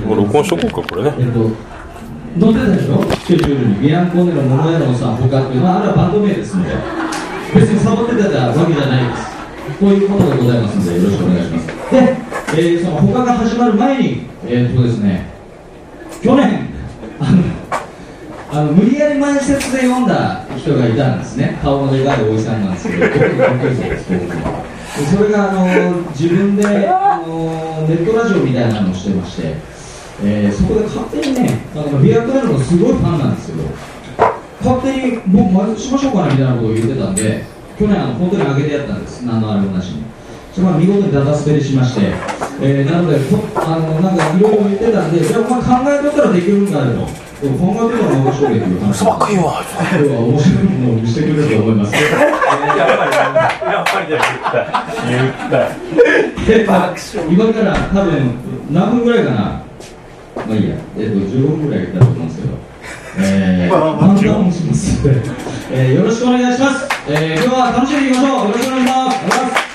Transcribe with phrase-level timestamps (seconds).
[0.00, 1.14] もう録音しとこうかこれね。
[1.18, 1.50] えっと
[2.40, 6.70] 載ってたでしょスケジュールにビアンコネロモノエロさん他っていうまああれはバンド名ですので。
[7.54, 9.26] 別にサボってたわけじゃないです。
[9.78, 11.66] こういうことでございますのでよろしくお願いします。
[11.92, 12.16] で、
[12.54, 15.26] えーその他が始まる前にえーっとですね
[16.22, 16.70] 去年
[17.20, 17.42] あの
[18.52, 21.58] あの無理やり前説で読んだ人がいたんですね。
[21.62, 23.12] 顔のでかいおじさんなんですけどそ
[25.24, 29.54] れがあの自分であのネットラジオみたいなのをしてまして、
[30.24, 33.64] えーそこで勝手にねあのビアクラブのすごいファンなんですけど
[34.62, 37.44] 勝手に僕前しましょうかなみたいなことを言ってたんで
[37.78, 39.22] 去年あの本当に上げてやったんです。
[39.24, 40.04] 何のあれもなしに。
[40.52, 42.12] それは見事にダダ滑りしまして、
[42.60, 47.22] えーなのでこあのなんかいろいろ言ってたんでじゃあお前考えとったらできるんだよと。
[47.42, 48.94] 考えてたら面白いっていう話。
[48.98, 51.94] そばっかりわ今日は面白いものを見せてくれると思います。
[51.94, 52.78] やっぱり
[53.72, 54.62] やっぱり言った。
[55.08, 55.72] 言った。
[56.46, 58.30] で今から多分
[58.70, 59.61] 何分ぐらいかな
[60.46, 62.54] まあいいや、えっと、15分ぐらいだと思うんですけど、
[63.18, 64.18] えー、
[64.52, 65.08] します、
[65.72, 68.48] えー、よろしくお願いします、えー、今日は楽しんでいきましょう。
[68.48, 69.16] よろしくお願いします。
[69.16, 69.72] お願いします。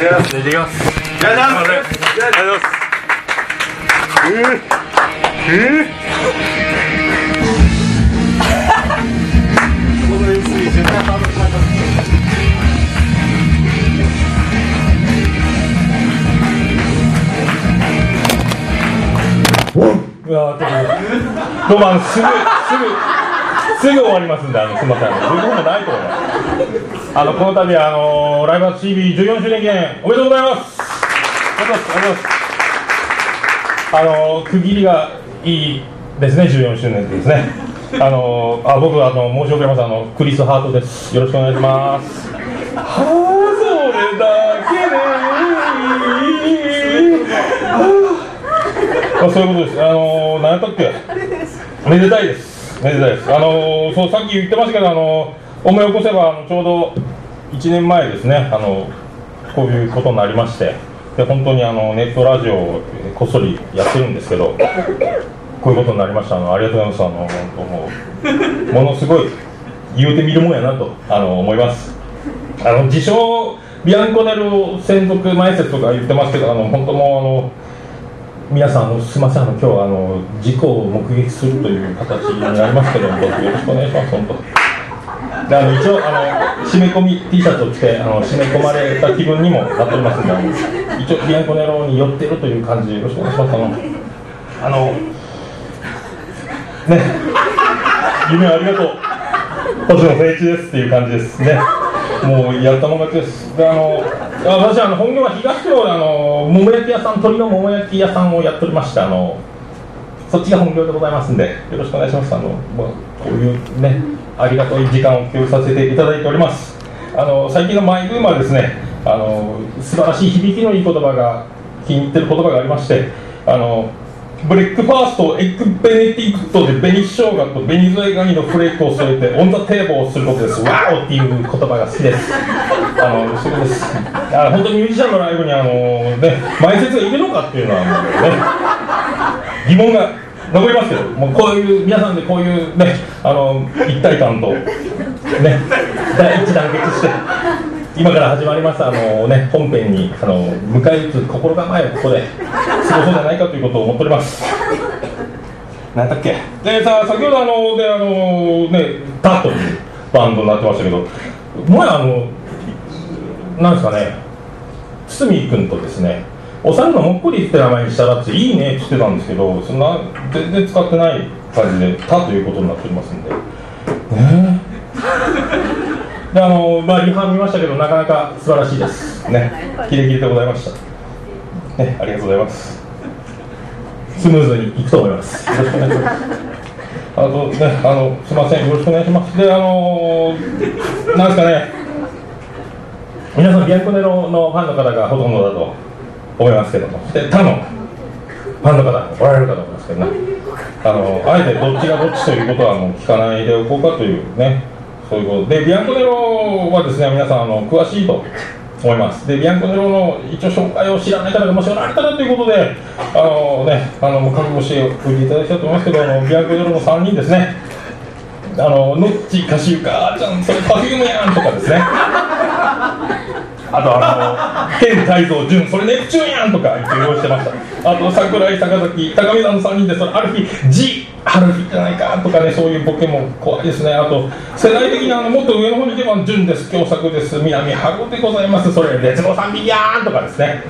[0.00, 0.72] きますきます
[1.20, 2.56] じゃじゃんじゃじゃ
[11.36, 11.39] ん
[20.30, 22.30] うわーどうもあのすぐす
[22.78, 32.22] ぐすぐ終わりますんであのすみませんあの15分もないと思いますあのこの度あのライブハウス TV14 周年記念おめでとうございますありがとうございます
[33.96, 35.10] あの区切りが
[35.42, 35.82] いい
[36.20, 37.50] ですね14周年ですね
[38.00, 42.38] あのあ僕あの申し遅れますあのクリスハートですよろしくお願いしますは
[42.78, 45.10] あそれだけで
[49.26, 49.82] あそういうことです。
[49.82, 50.92] あのー、何やったっけ？
[51.88, 52.82] めでたいです。
[52.82, 53.34] めでたいです。
[53.34, 56.94] あのー、そう、さっき言ってましたけど、あのー、思い起こせば、あのちょうど
[57.52, 58.48] 1年前ですね。
[58.52, 58.88] あの
[59.54, 60.74] こういうことになりまして。
[61.16, 62.82] で、本当にあのネットラジオを
[63.14, 64.56] こっそりやってるんですけど。
[65.60, 66.36] こういうことになりました。
[66.36, 67.04] あの、ありがとうございます。
[67.04, 67.88] あの、本当も
[68.70, 68.84] う。
[68.84, 69.28] ものすごい。
[69.94, 71.94] 言うてみるもんやなと、あの、思います。
[72.64, 73.58] あの、自称。
[73.84, 77.50] ビアンコネル専属前説とか言ってますけど、あの、本当もう、あの。
[78.50, 84.34] 皆さん、あのすみません、あの今日はあの事故を目撃するという形になりますけども、どうぞよろしくお願いします、本当。
[85.48, 86.10] であの一応あ
[86.58, 90.50] の、締め込み T シャツを着てあの、締め込まれた気分にもなっておりますので、あの
[90.98, 93.54] 一応、ビアンコネロに寄ってるという感じで、よろしくお願いします。
[93.54, 93.66] あの
[94.66, 94.86] あの
[96.88, 97.00] ね、
[98.32, 98.96] 夢ありがとう、
[99.94, 101.56] 星野誠一ですっていう感じですね。
[102.24, 103.56] もうやったもん勝ちです。
[103.56, 104.02] であの
[104.46, 109.38] あ私あの本業は東京であの桃焼き屋さん鶏の桃焼き屋さんをやっておりましてあの
[110.30, 112.34] そっちが本業でございますんでよろしくお願いします。
[112.34, 112.88] あのもう
[113.22, 114.00] こういうね
[114.38, 116.78] ありがたい時間を共有させていただいております。
[117.16, 121.44] あの最近のマイブームはですねあの素晴らしい響きのいい言葉が
[121.86, 123.08] 気に入ってる言葉がありまして
[123.46, 123.90] あの
[124.48, 132.32] breakfast エッグベネディクトで紅生姜と紅添えガニのフレークを添えて on the table をすることです wow っていう言葉が好きです
[133.02, 133.84] あのそういうことです
[134.32, 135.70] あの本当にミュージシャンのライブにあの
[136.16, 138.36] ね前説がいるのかっていうのはもうね
[139.68, 140.10] 疑問が
[140.52, 144.64] 残りますけどもうこういう皆さんでこういうねあの一体感とね
[146.18, 147.08] 第一団結して
[147.96, 152.22] 今から始まりますあの、ね、本編にあの迎え撃つ心構えをここで
[152.88, 154.42] 過ごそうじゃないかということを思っております。
[155.94, 156.36] 何だっけ？
[156.64, 159.78] でさ先ほどあのであのねタという
[160.12, 161.06] バンドになってましたけど
[161.68, 162.26] もやあの
[163.58, 164.14] なんですかね。
[165.08, 166.24] 堤君とですね
[166.62, 169.98] お猿のもっこりって名前にしたらっていいねって言ってたんですけどそんな
[170.32, 173.30] 全然使ってない感じで「タ」ということになっておりますんで。
[173.30, 173.36] ね
[174.56, 179.28] えであのまあリハ見ましたけどなかなか素晴らしいです。
[179.28, 179.50] ね。
[179.88, 180.64] キレキレでございまし
[181.76, 181.82] た。
[181.82, 182.80] ねありがとうございます。
[184.16, 185.50] スムーズにいくと思います。
[185.50, 186.16] よろしくお願いします。
[187.16, 188.68] あとねあのすみません。
[188.68, 189.36] よろしくお願いします。
[189.36, 190.34] であの
[191.16, 191.79] なんですかね。
[193.36, 195.72] 皆さんビアンコネロのファンの方がほとんどだと
[196.38, 196.98] 思いますけども。
[197.12, 200.12] で他のファンの方おられるかと思いますけどね。
[200.82, 204.64] あのあえてどっちがどっちということはもう聞かないでおこうかというね。
[205.08, 205.46] そういうこと。
[205.46, 208.24] でビアンコネロはですね皆さんあの詳しいと
[208.82, 209.28] 思います。
[209.28, 212.74] でビアンコネロの一応紹介を知らない方がもしおられたらということで
[213.14, 217.54] あのねあの覚悟しておいていただきたいと思いますけどあのビアンコネロの3人ですね。
[218.58, 221.80] あのノッチカシウカーちゃんそれパフュームやんとかですね。
[223.72, 227.90] あとあの天泰造潤それネプチューンやんとか言って用意してました。
[227.90, 233.94] あと桜井坂崎高見さんの3人でそれある日 G 春日じゃないかとかねそういうボケも怖いですね。
[233.94, 238.72] あと世代的にあのもっと上の方に行けば潤です京作です南春でございます。
[238.72, 240.62] それ劣後三匹やんとかですね。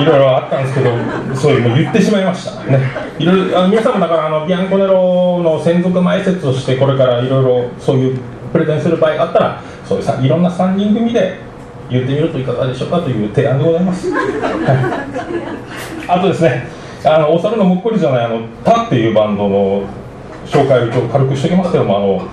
[0.00, 0.90] いろいろあったんですけど
[1.34, 2.64] そういうの言ってしまいました。
[2.64, 2.80] ね。
[3.18, 8.18] いろいろあの皆さんもだからあのビアンコネロの専属前説としてこれからいろいろそういう
[8.52, 11.47] プレゼンする場合があったらそういうさいろんな3人組で
[11.90, 14.08] 言ってみるといかがでしょうかという提案でございます、
[16.06, 16.68] あとですね
[17.04, 19.86] あのお猿のむっこりじゃないあのタっていうバンドの
[20.46, 22.28] 紹介を一応軽くしておきますけどもあの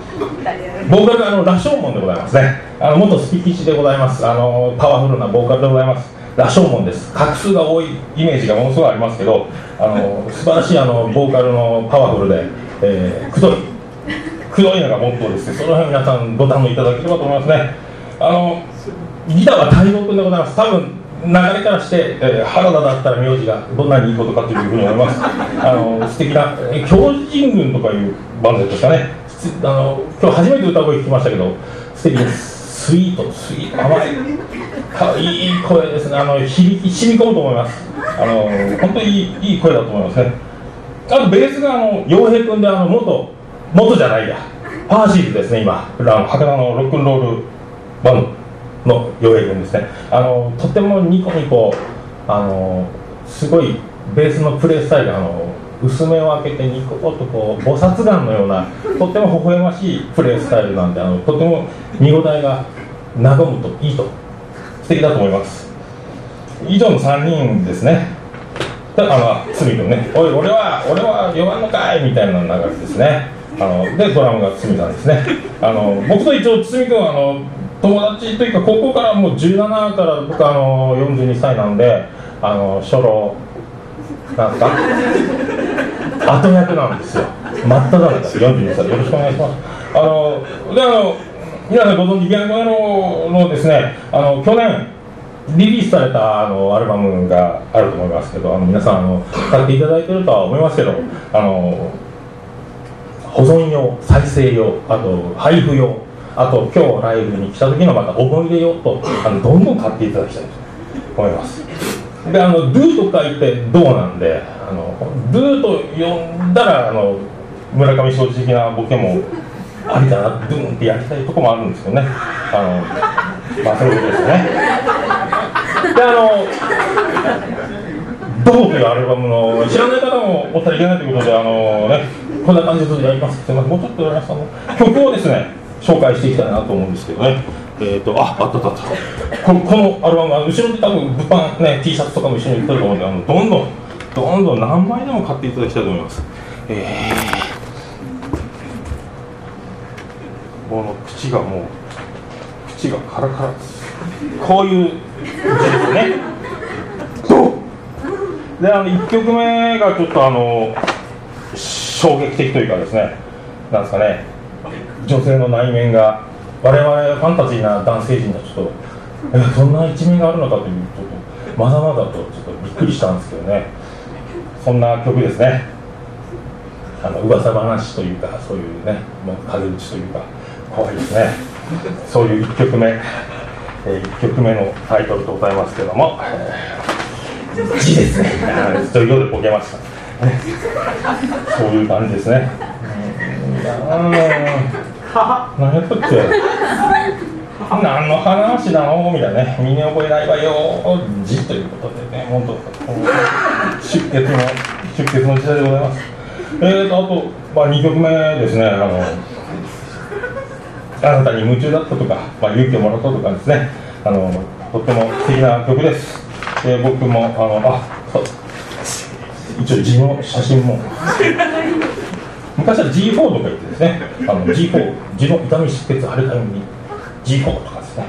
[0.88, 2.60] ボーカルがあの羅生門でございますね。
[2.80, 4.26] あの元スピキチでございます。
[4.26, 6.14] あのパワフルなボーカルでございます。
[6.36, 7.12] 羅生門です。
[7.14, 7.86] 画数が多い
[8.16, 9.46] イメージがものすごいありますけど
[9.78, 12.44] あの素晴らしいあのボーカルのパワフルで、
[12.82, 13.56] えー、くどい
[14.52, 17.74] くどいのがモットーですその辺皆さんご堪能いただければと思いますね。
[18.20, 18.62] あの
[19.28, 20.56] ギターは太蔵君でございます。
[20.56, 25.20] 多分流れからして、えー、原田だったら名字がどんなにいいことかというふうに思います。
[25.60, 29.10] あの素敵なえー狂人軍とかいうバンドですかね。
[29.26, 31.52] つあの今日初めて歌声聞きましたけど
[31.94, 32.56] 素敵です。
[32.86, 33.84] スイートスイート。
[33.84, 33.98] 甘い。
[34.96, 36.16] かいい声ですね。
[36.16, 37.84] あの響き染み込むと思います。
[38.18, 38.48] あの
[38.80, 40.32] 本当にいいいい声だと思いますね。
[41.10, 43.30] あとベースがあの洋平君であの元
[43.72, 44.36] 元じゃないや。
[44.88, 45.88] パーシーズですね今。
[45.98, 47.42] あの博多のロックンロール
[48.04, 48.35] バンド
[48.86, 49.86] の洋平君ですね。
[50.10, 51.74] あのとてもニコニコ
[52.28, 52.86] あの
[53.26, 53.76] すごい
[54.14, 55.46] ベースのプレースタイルあの
[55.82, 58.66] 薄めを開けてニコッとこう菩薩眼のような
[58.98, 61.66] とっても微笑ましいプレースタイルなんであのとても
[62.00, 62.64] 見応えが
[63.20, 64.08] 和むといいと
[64.82, 65.66] 素敵だと思います。
[66.66, 68.16] 以上の3人ですね。
[68.96, 73.28] あの鷲見君ね「おい俺は俺は弱んのかい」みたいな流れですね。
[73.58, 75.22] あのでドラムが堤さんですね。
[75.60, 77.40] あの僕と一応堤君はあの
[77.82, 82.06] 友達というか高校からもう17から僕あの42歳なんで
[82.42, 83.34] あの初老。
[84.36, 84.66] なんすか
[86.42, 87.24] 後役なんですよ。
[87.66, 88.88] 真っ只中42歳。
[88.88, 89.52] よろしくお願いします。
[89.94, 90.42] あの
[90.74, 91.14] であの
[91.70, 94.86] 皆さんご存知ビアンコネロのですねあの去年
[95.56, 100.94] リリースされたあのアルバムがあると思いますけどあの皆さんあの買っていただいてるとは思いますけど
[101.32, 101.90] あの
[103.24, 106.05] 保存用再生用あと配布用
[106.36, 110.50] あと今日ライブに来た時のまた思い出用とあのどんどん買っていただきたいと
[111.22, 111.62] 思います。
[112.30, 114.94] であの「do」と書いて「どう」なんであの
[115.32, 117.16] 「do」と呼んだらあの
[117.74, 119.22] 村上正直的なボケも
[119.88, 122.06] ありかな「ドゥン」ってやりたいとこもあるんですけどね。
[122.52, 124.50] あのまあそういうことですよね。
[125.94, 126.44] であの
[128.44, 132.04] 「どう」というアルバムの知らない方もおったらいけないということであのね
[132.44, 133.42] こんな感じでやります。
[133.44, 133.70] すみません。
[133.70, 134.46] もうちょっと皆さんの
[134.78, 137.42] 曲をですね紹介していきたいなと思うんですけどね。
[137.78, 138.68] えーと、あ、あったあった。
[138.68, 143.68] あったこのこのアルバムあの後ろに多分物販ね T シャツとかも一緒に売ってると思うんであのどんどん
[144.14, 146.22] どんどん何枚でも買っていただきたいと思います。
[146.68, 151.64] えー、この口がもう
[152.76, 153.86] 口がカラカラです。
[154.46, 154.90] こういう
[155.24, 156.36] 字ですね。
[158.60, 160.74] であの1曲目がちょっとあの
[161.54, 163.16] 衝撃的というかですね
[163.70, 164.35] なんですかね。
[165.06, 166.22] 女性の内面が
[166.62, 168.72] 我々ファンタジーな男性陣がちょっと
[169.32, 171.06] えそんな一面があるのかというちょっ
[171.54, 173.66] とまだまだとちょっとびっくりしたんですけどね。
[174.64, 175.62] そんな曲ですね。
[177.02, 180.22] あの噂話というかそういうねもう風打ちというか
[180.74, 181.30] 怖いですね。
[182.08, 186.18] そういう1曲目、えー、1曲目のタイトルでございますけども
[187.80, 188.30] 「字」ですね。
[188.92, 190.40] というでボケました、ね、
[191.56, 192.50] そういう感じですね。
[193.90, 194.95] うん
[195.58, 196.16] 何やったっけ？
[197.70, 199.56] 何の話なのみたいなね。
[199.60, 200.52] 身に覚えないわよ
[201.24, 202.26] 字ということでね。
[202.28, 202.52] 本当
[203.82, 204.38] 出血の
[204.96, 206.00] 出血の時代でございます。
[206.60, 208.66] えーとあと、まあ、2曲目ですね。
[208.66, 209.02] あの
[211.02, 213.70] あなたに夢中だったとか、まあ、勇気をもらったとかですね。
[214.04, 214.30] あの
[214.72, 216.22] とっても素敵な曲です。
[216.62, 217.80] で僕もあのあ
[219.60, 220.78] 一応字の写真も。
[222.56, 226.62] 昔は G4 とか言ってですねあの G4 自動痛み出血あるたように
[227.24, 228.06] G4 とかですね。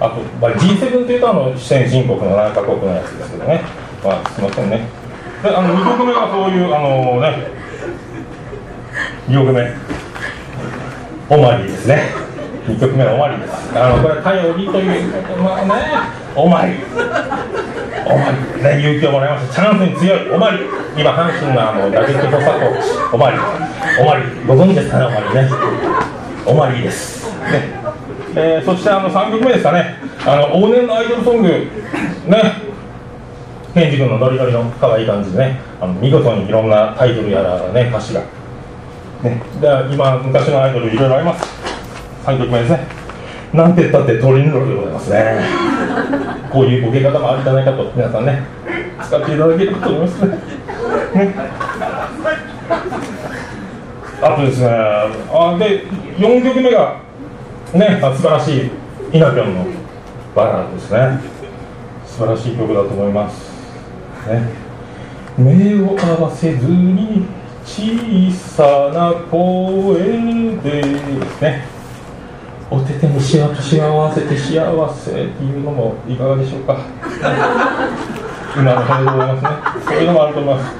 [0.00, 3.62] あと、まあ、G7 というとあの先進国の7カ国のやつですけどね。
[4.02, 4.86] まあすみませんね。
[5.42, 7.48] であの2曲目はそういうあのね
[9.28, 9.90] 2曲目。
[11.30, 12.29] オマリーですね。
[12.70, 13.78] 2曲目はオマリーです。
[13.78, 15.74] あのこれ頼りというまあね
[16.36, 16.86] オマリー
[18.06, 19.54] オマリね勇気をもらいました。
[19.54, 20.58] チャンスに強いオマリ
[20.96, 25.50] 今阪神のあの打撃補佐コーチオマリオマリご存知ですかねオマリね。
[26.46, 27.26] オマリです。
[27.50, 27.80] ね。
[28.36, 29.96] えー、そしてあの3曲目ですかね。
[30.24, 31.48] あの往年のアイドルソング。
[31.48, 31.66] ね。
[33.74, 35.60] ケンジ君のノリノリの可愛い感じでね。
[35.80, 38.20] あの見事にいろんなタイトルやらね歌詞が。
[39.22, 39.42] ね。
[39.60, 41.59] で今昔のアイドルいろいろあります。
[42.24, 42.86] 3曲目ですね。
[43.52, 45.40] なんて言ったってトリンロールでございますね。
[46.52, 48.42] こういうボケ方もあるんじゃないかと皆さんね。
[49.02, 50.38] 使っていただければと思いますね。
[51.14, 51.34] ね。
[54.22, 55.84] あとですねあで
[56.18, 56.96] 4曲目が
[57.72, 58.70] ねあ素晴らしい
[59.12, 59.64] イナピョンの
[60.36, 61.20] バラードですね。
[62.06, 63.50] 素晴らしい曲だと思います。
[64.28, 64.42] ね。
[65.38, 67.24] 目を合わせずに
[67.64, 69.94] 小さな声
[70.62, 71.69] でですね
[72.70, 76.78] お手手にしわとしわわせて幸せっていうのもいかがでしょうか？
[78.56, 79.50] 今の感じでございますね。
[79.84, 80.74] そういうのもあると思います。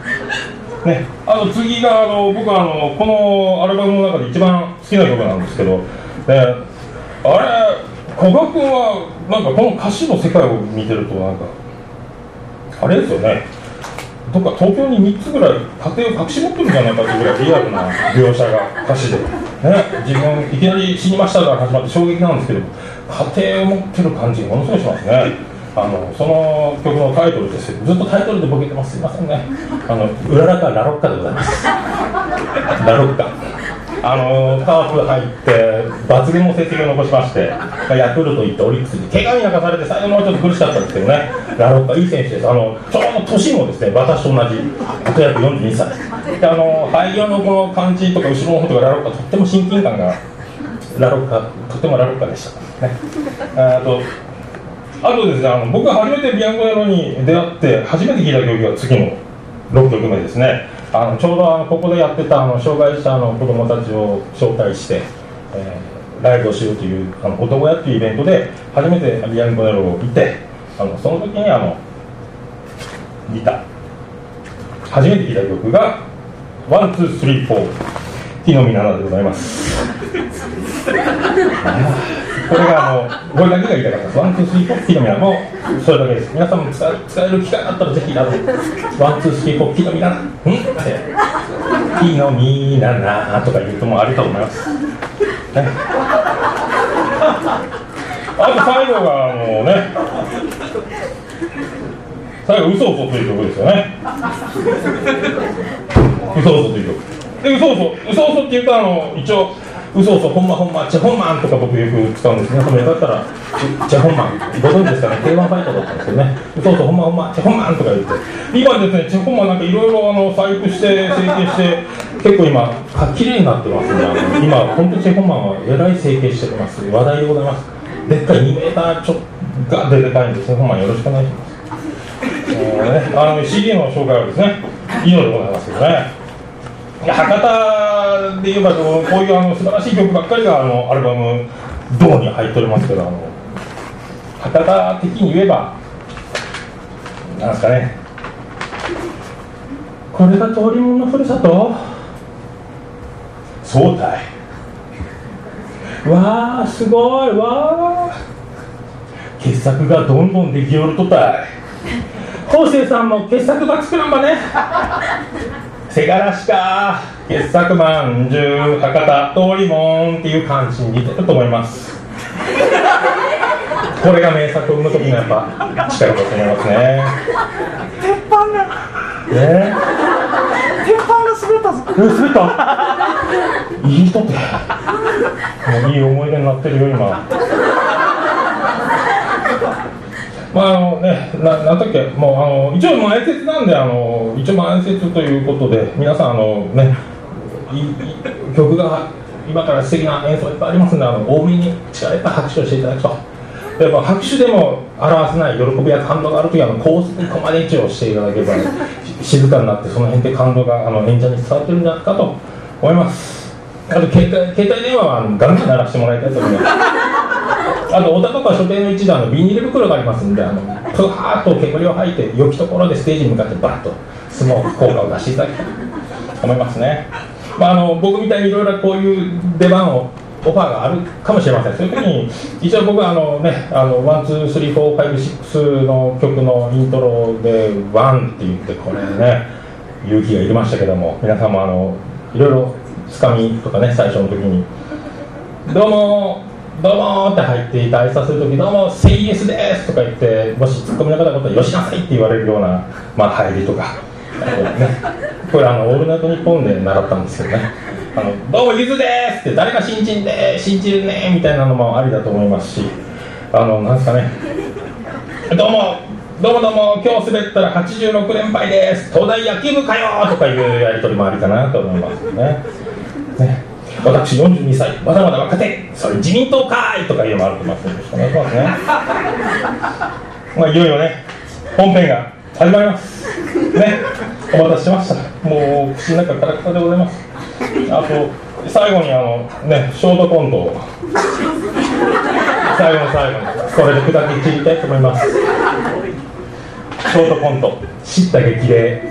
[0.86, 5.84] ね、あと次があの僕はあのこのアルバムの中で一番好きな曲なんですけど、ね、
[6.26, 6.64] あれ
[8.16, 11.44] 古賀君はなんかこの歌詞の世界を見てるとなんか
[12.80, 13.44] あれですよね。
[14.32, 19.18] どっか東京に3つぐらい家庭を隠し持ってるんじゃないかっていうぐらいリアルな描写が歌詞で、
[19.62, 22.60] ね、自分いきなり死にましたから始まって衝撃なんですけど
[23.36, 25.50] 家庭を持ってる感じものすごいしますね。
[25.76, 28.92] あのその曲のタイトルですずっとタイトルでボケてます。
[28.92, 29.44] すいませんね。
[29.86, 31.64] あのうららかラロッカでございます。
[31.64, 33.59] ラロッカ。
[34.02, 37.52] あのカープ入って抜群の成績を残しまして
[37.96, 41.30] ヤクルト行ってオリックスに怪我に泣かされて最後もうちょっと苦しかったんですけどね。
[41.58, 42.48] ラロッカいい選手です。
[42.48, 44.60] あのちょうど年もですね私と同じ
[45.04, 46.40] あと約42歳。
[46.40, 50.14] であの肺葉のこの感じとか後ろの方とかラロッカとっても親近感が
[50.98, 52.48] ラロッカとてもラロッカでし
[52.80, 52.96] たね。
[53.56, 54.00] あと
[55.02, 59.16] あとですねあの僕が初めてビアンコネロに出会って初めて聴いた曲が次の
[59.72, 60.79] 6曲目ですね。
[60.92, 65.02] あのちょうどあのここでやってたあの障害者の子どもたちを招待して、
[65.54, 70.38] えー、ライブをしようというあの男屋っていうイベントで初めてビアンコネロを見て
[70.78, 71.76] あのその時にあの
[73.28, 73.62] 見た
[74.82, 76.00] 初めて聴いた曲が
[76.68, 77.66] 「ワンツースリーフォー
[78.44, 79.80] ティノミナナでございます。
[82.50, 85.34] これがあのこれだけが言いたかったですワンツースリーフォーティノミナナも
[85.84, 94.82] それだけです皆さんも使え使える機会があったらぜひあのワンツースリーフォーティノミナナんってティノミナナとか言うともうあると思います、ね、
[98.36, 99.94] あと最後があのね。
[102.46, 103.94] 最後「嘘嘘という曲ですよね。
[106.36, 109.54] 嘘嘘という曲で嘘嘘嘘嘘って言うとあの一応
[109.94, 113.24] 嘘嘘ほんまほんまチェホンマンとか僕よく使うんです皆さんもよかったら
[113.88, 116.38] チェホンマンご存知ですかね？K1 ファイトだったんですけどね。
[116.56, 121.82] 嘘嘘ほんまほんまチェホンマンとか言って今ですねチェホンマンなんかいろいろあの細工して成形して
[122.22, 122.70] 結構今
[123.16, 124.04] 綺麗になってますね。
[124.04, 126.84] あの今本当にチェホンマンはえらい成形してます。
[126.86, 127.66] 話題でございます
[128.08, 129.16] でっかい2メーターちょっ
[129.68, 131.50] がででかいんでチェホンマンよろしくお願いします。
[132.52, 134.62] えーね、あの CD の紹介はですね
[135.04, 136.19] 以上でございますけどね。
[137.02, 141.46] いや博多で言えばこういうあの素晴らしい曲ばっかりがあのアルバム
[141.98, 143.12] 「銅」に入っておりますけどあの
[144.40, 145.72] 博多的に言えば
[147.38, 147.96] なんですかね。
[150.12, 151.74] これが通りものふるさと？
[153.64, 154.18] そうたい。
[156.06, 157.30] わあすごい。
[157.30, 158.16] わあ
[159.38, 161.46] 傑作がどんどんできよるとたい。
[162.50, 164.36] 昴生さんも傑作ば作らんばね。
[165.90, 167.00] せがらしか。
[167.28, 171.98] 傑作まんじゅう博多通りもんっていう感じに似てると思います。
[174.02, 175.46] これが名作を生む時のやっぱ
[175.90, 177.02] 力だと思いますね。
[178.00, 178.44] 鉄板が。
[179.30, 179.74] ね。
[180.86, 181.82] 鉄板が滑ったぞ。
[181.98, 182.40] え滑った？
[183.88, 184.32] いい人って。
[184.32, 184.38] も
[185.88, 187.20] ういい思い出になってるよ今
[190.54, 196.96] まああのね、ななんだっけ、もうあの一応前説なんであの、一応前説ということで、皆さんあの、ね、
[197.72, 199.08] い曲が
[199.48, 203.30] 今から素敵な演奏いっぱいありますんで、あの多めに力いっぱい拍手をしていただくと。
[203.80, 208.54] やっぱ拍手でも表せない喜びや感動があるときはあの高速コマネチをしていただければ
[209.22, 212.36] 静かになってその辺で感動があの演者に伝わってるんじゃないかと
[212.82, 213.54] 思います
[213.88, 216.64] あと携帯携帯電話はあのガンガン鳴らしてもらいたいと思います
[217.92, 220.60] あと、お高川書店の一段のビニール袋がありますんで、あの
[220.92, 223.92] ふわーっと煙を吐いて、良きところでステージに向かってバッと
[224.30, 227.08] スモーク効果を出していただきたいと思いますね。
[227.58, 230.10] まあ、あの僕みたいにいろいろこういう出番を
[230.44, 231.76] オファーがあるかもしれません。
[231.76, 232.30] そういう時に、
[232.62, 239.46] 一応僕はあのね、あの、 one, two, three, four, five, six の曲のイントロで、 one って言って、これね、
[240.06, 241.94] 勇気がいりましたけども、皆さんもあの、
[242.34, 242.74] いろいろ
[243.10, 244.64] つかみとかね、最初の時に、
[245.74, 246.49] どうも、
[246.82, 252.82] どうも」って入っていて挨拶する時「どうもセイエスです」とか言ってもしツッコミの方々よしなさい」って言われるような、
[253.16, 253.88] まあ、入りとか、ね、
[255.52, 257.64] これあの「オールナイトニッポン」で習ったんですけどね
[258.16, 259.04] 「あのどうもゆずで
[259.42, 263.10] す」って「誰か新人で信じるね」みたいなのもありだと思いますし。
[263.52, 264.30] あのなんですかね
[265.58, 265.96] 「どうも
[266.40, 269.12] どうもどうも今日滑ったら86連敗です。
[269.12, 272.64] 東大野球部かよ!」とかいうやり取りもありかなと思いますね。
[273.40, 273.69] ね。
[274.04, 278.62] 私42歳まだまだ若手それ自民党かいとかいうのもあると思いますよろしくお願いしますね。
[280.56, 281.24] まあいよいよね
[281.76, 283.26] 本編が始まります。
[283.78, 283.98] ね
[284.52, 285.14] お待たせしました。
[285.48, 287.18] もう口の中カラカラでございます。
[287.90, 290.80] あと最後にあのねショートコントを。
[292.78, 295.26] 最後の最後にそれで砕き散りたいと思います。
[295.30, 299.02] ショートコント「知った激励」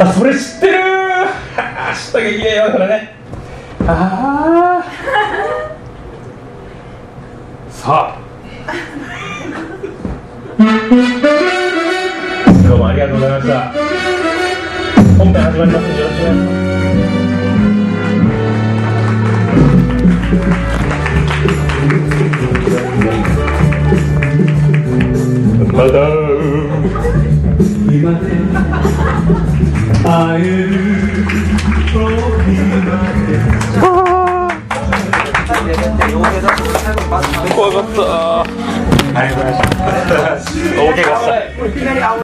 [0.00, 0.90] あそれ知ってるー。
[1.94, 3.19] 知った激励よそれね。
[3.86, 4.84] ああ
[7.70, 8.20] さあ
[12.68, 13.72] どうもありがとうございました
[15.18, 15.80] 本編始まります。
[15.80, 16.96] のでよろしくお願
[23.10, 23.50] いします。
[25.72, 25.94] まだ
[27.90, 28.26] 今で
[30.04, 30.70] 会える
[31.92, 31.96] 時
[32.84, 32.90] ま
[33.26, 33.59] で
[37.54, 38.00] 怖かった。
[39.12, 40.20] ありがとうございました
[40.80, 42.14] 大怪我した